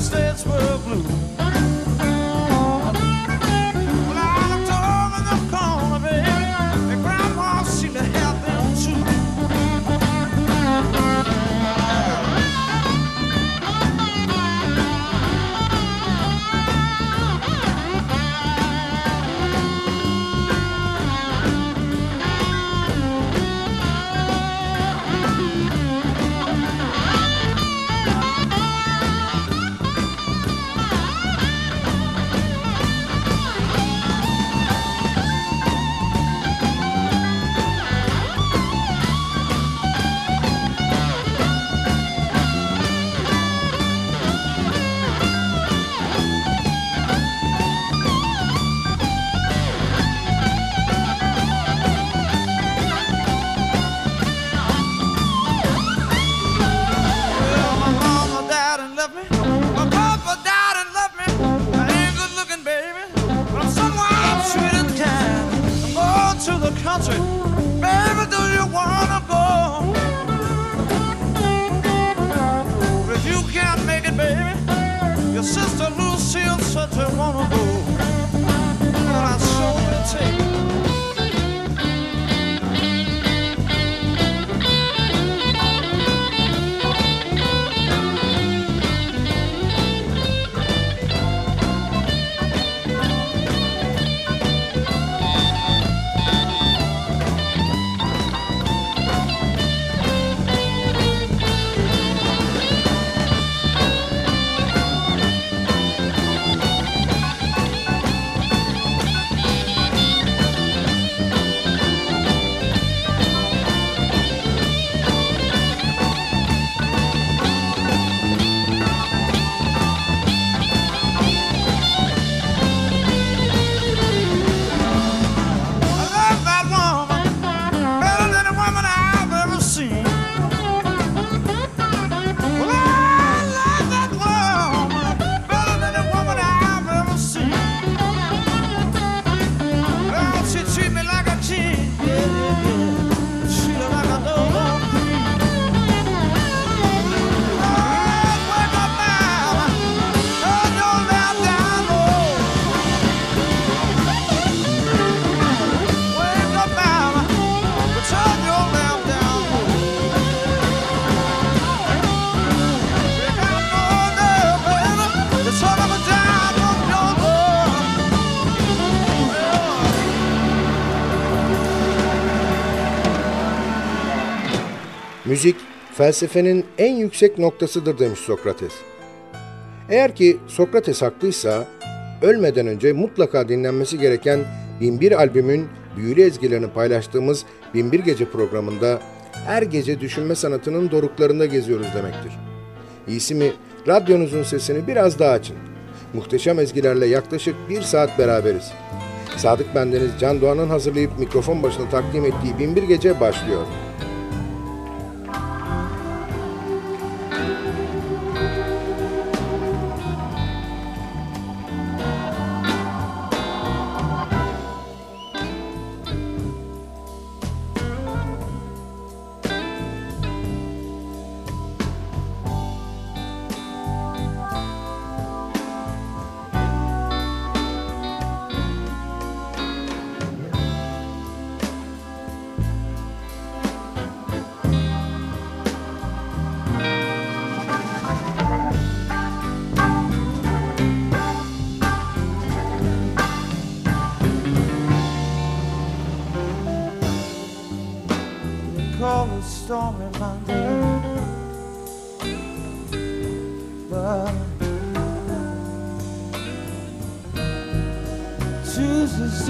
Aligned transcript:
states 0.00 0.44
were 0.46 0.78
blue. 0.84 1.27
Müzik 175.28 175.56
felsefenin 175.94 176.64
en 176.78 176.96
yüksek 176.96 177.38
noktasıdır 177.38 177.98
demiş 177.98 178.18
Sokrates. 178.18 178.72
Eğer 179.88 180.14
ki 180.14 180.36
Sokrates 180.46 181.02
haklıysa 181.02 181.64
ölmeden 182.22 182.66
önce 182.66 182.92
mutlaka 182.92 183.48
dinlenmesi 183.48 183.98
gereken 183.98 184.40
1001 184.80 185.12
albümün 185.12 185.68
büyülü 185.96 186.22
ezgilerini 186.22 186.68
paylaştığımız 186.70 187.44
1001 187.74 188.00
Gece 188.00 188.30
programında 188.30 189.00
her 189.32 189.62
gece 189.62 190.00
düşünme 190.00 190.34
sanatının 190.34 190.90
doruklarında 190.90 191.46
geziyoruz 191.46 191.86
demektir. 191.94 192.32
İyisi 193.08 193.34
mi 193.34 193.52
radyonuzun 193.88 194.42
sesini 194.42 194.86
biraz 194.86 195.18
daha 195.18 195.32
açın. 195.32 195.56
Muhteşem 196.14 196.58
ezgilerle 196.58 197.06
yaklaşık 197.06 197.54
bir 197.68 197.82
saat 197.82 198.18
beraberiz. 198.18 198.72
Sadık 199.36 199.74
Bendeniz 199.74 200.10
Can 200.20 200.40
Doğan'ın 200.40 200.68
hazırlayıp 200.68 201.18
mikrofon 201.18 201.62
başına 201.62 201.88
takdim 201.90 202.24
ettiği 202.24 202.58
1001 202.58 202.82
Gece 202.82 203.20
başlıyor. 203.20 203.66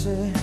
sé. 0.00 0.39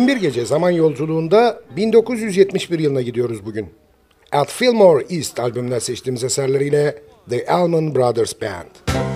Binbir 0.00 0.16
Gece 0.16 0.44
zaman 0.44 0.70
yolculuğunda 0.70 1.60
1971 1.76 2.78
yılına 2.78 3.02
gidiyoruz 3.02 3.46
bugün. 3.46 3.66
At 4.32 4.52
Fillmore 4.52 5.04
East 5.10 5.40
albümünden 5.40 5.78
seçtiğimiz 5.78 6.24
eserleriyle 6.24 7.02
The 7.30 7.46
Allman 7.46 7.94
Brothers 7.94 8.42
Band. 8.42 9.09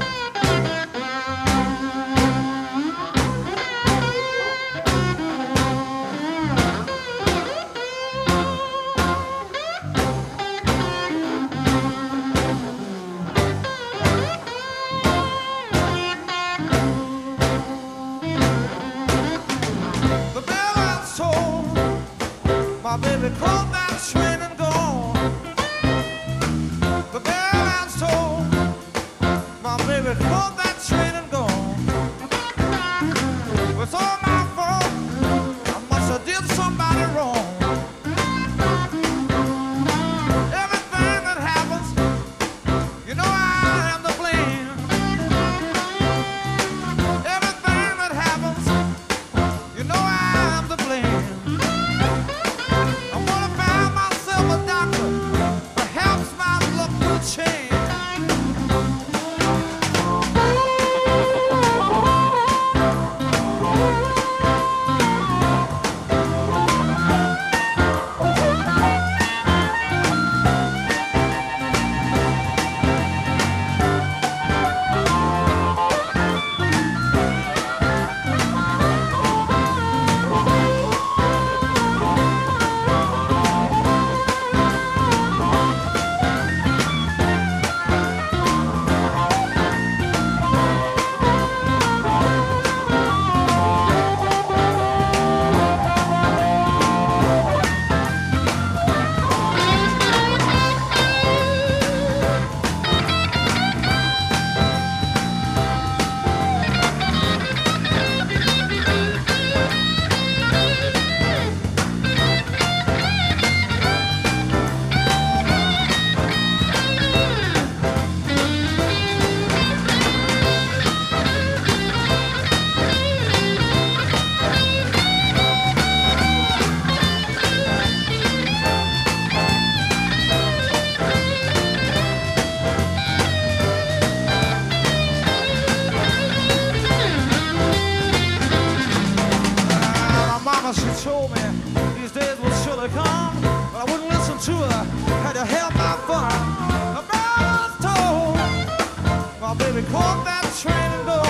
Baby 149.72 149.86
caught 149.88 150.24
that 150.26 150.44
train 150.60 150.76
and 150.76 151.06
gone. 151.06 151.23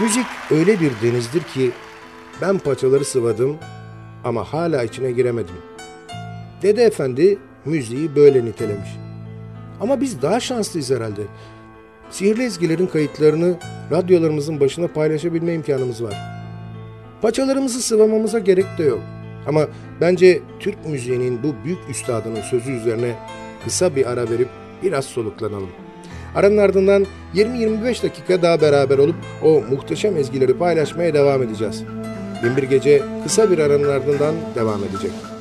Müzik 0.00 0.26
öyle 0.50 0.80
bir 0.80 0.92
denizdir 1.02 1.42
ki 1.42 1.70
ben 2.40 2.58
paçaları 2.58 3.04
sıvadım 3.04 3.56
ama 4.24 4.44
hala 4.44 4.82
içine 4.82 5.10
giremedim. 5.12 5.54
Dede 6.62 6.82
Efendi 6.82 7.38
müziği 7.64 8.16
böyle 8.16 8.44
nitelemiş. 8.44 8.88
Ama 9.80 10.00
biz 10.00 10.22
daha 10.22 10.40
şanslıyız 10.40 10.90
herhalde. 10.90 11.22
Sihirli 12.10 12.42
ezgilerin 12.42 12.86
kayıtlarını 12.86 13.56
radyolarımızın 13.90 14.60
başına 14.60 14.86
paylaşabilme 14.86 15.54
imkanımız 15.54 16.02
var. 16.02 16.14
Paçalarımızı 17.22 17.82
sıvamamıza 17.82 18.38
gerek 18.38 18.66
de 18.78 18.84
yok. 18.84 19.00
Ama 19.46 19.66
bence 20.00 20.42
Türk 20.60 20.86
müziğinin 20.86 21.42
bu 21.42 21.54
büyük 21.64 21.78
üstadının 21.90 22.42
sözü 22.42 22.72
üzerine 22.72 23.14
kısa 23.64 23.96
bir 23.96 24.06
ara 24.06 24.30
verip 24.30 24.48
biraz 24.82 25.04
soluklanalım. 25.04 25.85
Aranın 26.36 26.56
ardından 26.56 27.06
20-25 27.34 28.02
dakika 28.02 28.42
daha 28.42 28.60
beraber 28.60 28.98
olup 28.98 29.16
o 29.42 29.62
muhteşem 29.70 30.16
ezgileri 30.16 30.58
paylaşmaya 30.58 31.14
devam 31.14 31.42
edeceğiz. 31.42 31.84
Binbir 32.44 32.62
Gece 32.62 33.02
kısa 33.24 33.50
bir 33.50 33.58
aranın 33.58 33.88
ardından 33.88 34.34
devam 34.54 34.84
edecek. 34.84 35.35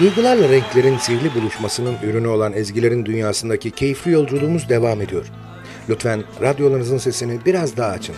Duygularla 0.00 0.48
renklerin 0.48 0.98
sihirli 0.98 1.34
buluşmasının 1.34 1.96
ürünü 2.02 2.28
olan 2.28 2.52
ezgilerin 2.52 3.06
dünyasındaki 3.06 3.70
keyifli 3.70 4.10
yolculuğumuz 4.10 4.68
devam 4.68 5.00
ediyor. 5.00 5.26
Lütfen 5.88 6.24
radyolarınızın 6.42 6.98
sesini 6.98 7.38
biraz 7.46 7.76
daha 7.76 7.90
açın. 7.90 8.14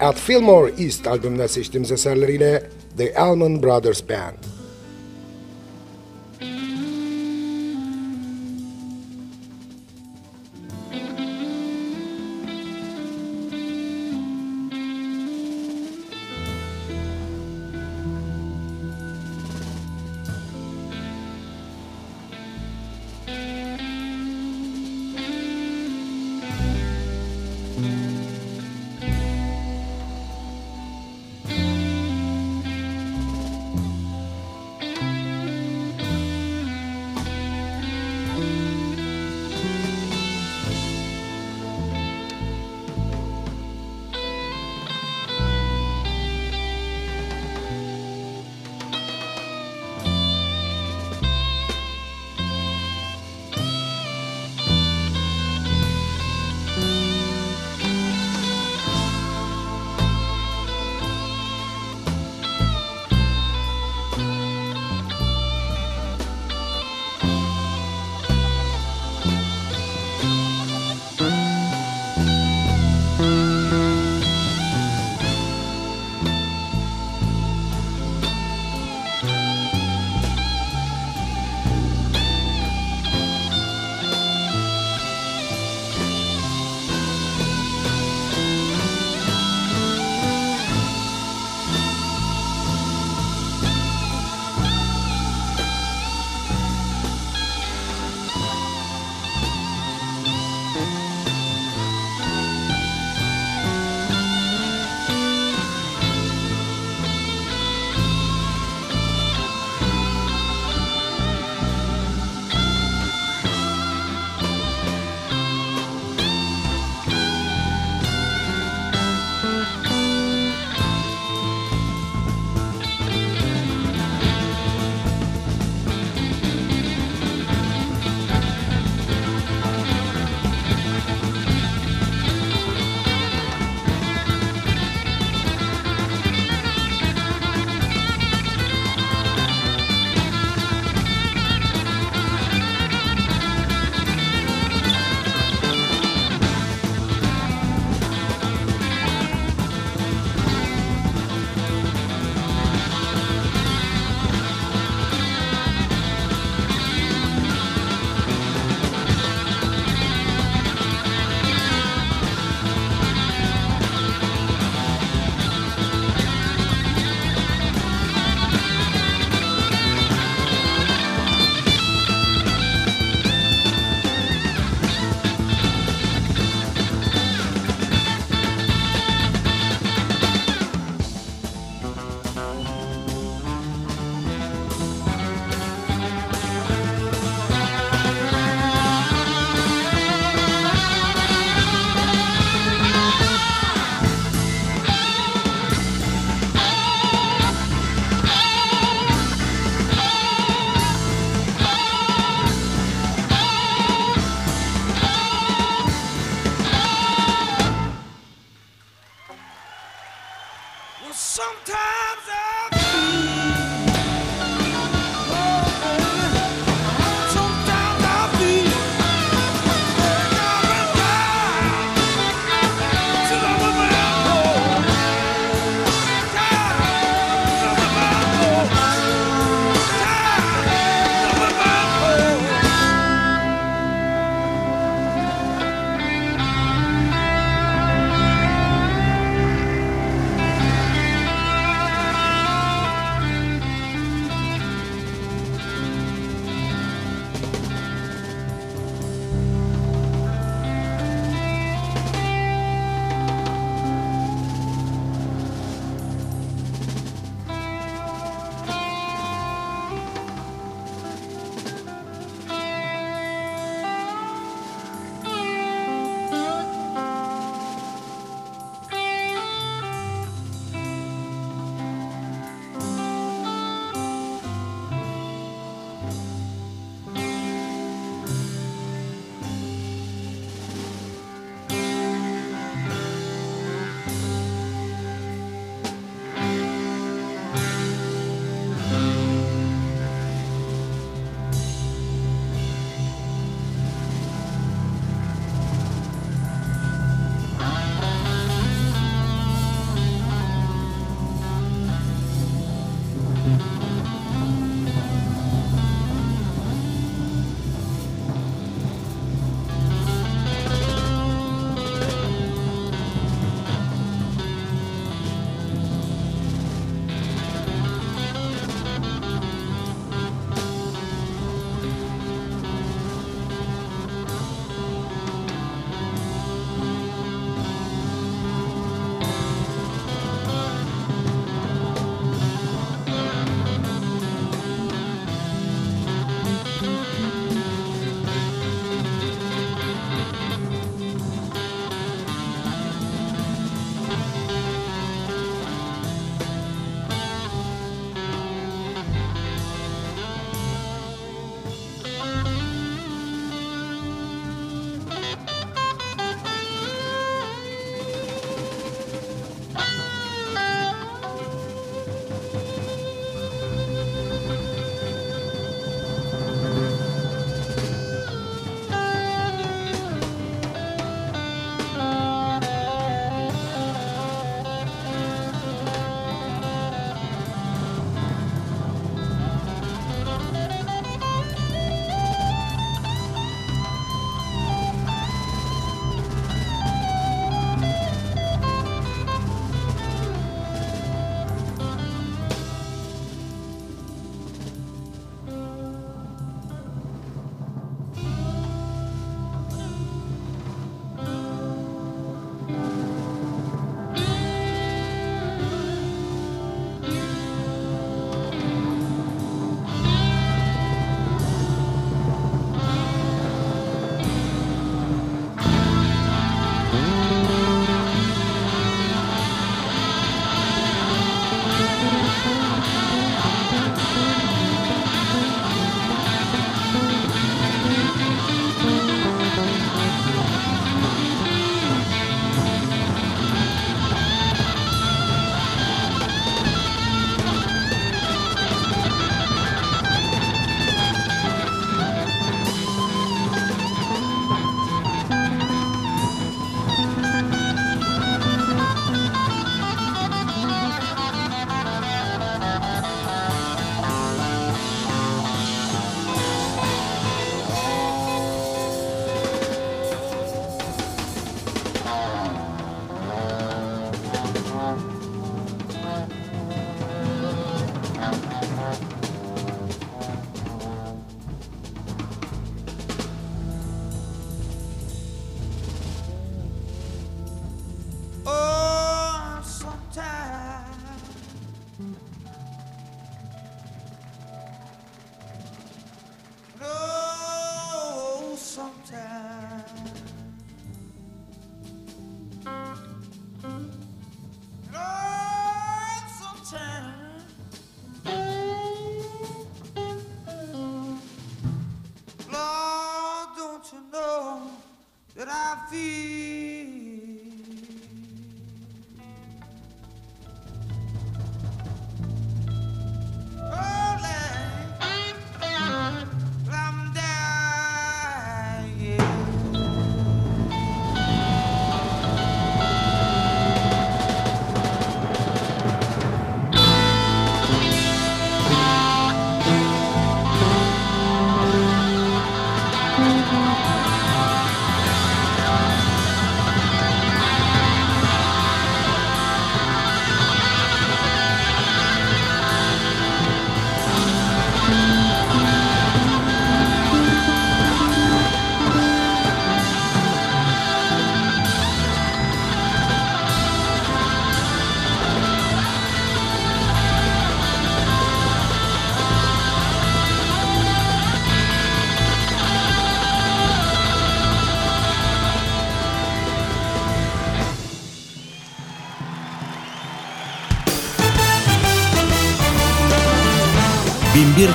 At 0.00 0.18
Fillmore 0.18 0.72
East 0.78 1.06
albümünden 1.06 1.46
seçtiğimiz 1.46 1.92
eserleriyle 1.92 2.62
The 2.96 3.14
Allman 3.14 3.62
Brothers 3.62 4.08
Band. 4.08 4.49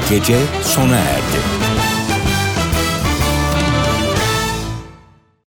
Gece 0.09 0.37
sona 0.61 0.97
erdi. 0.97 1.24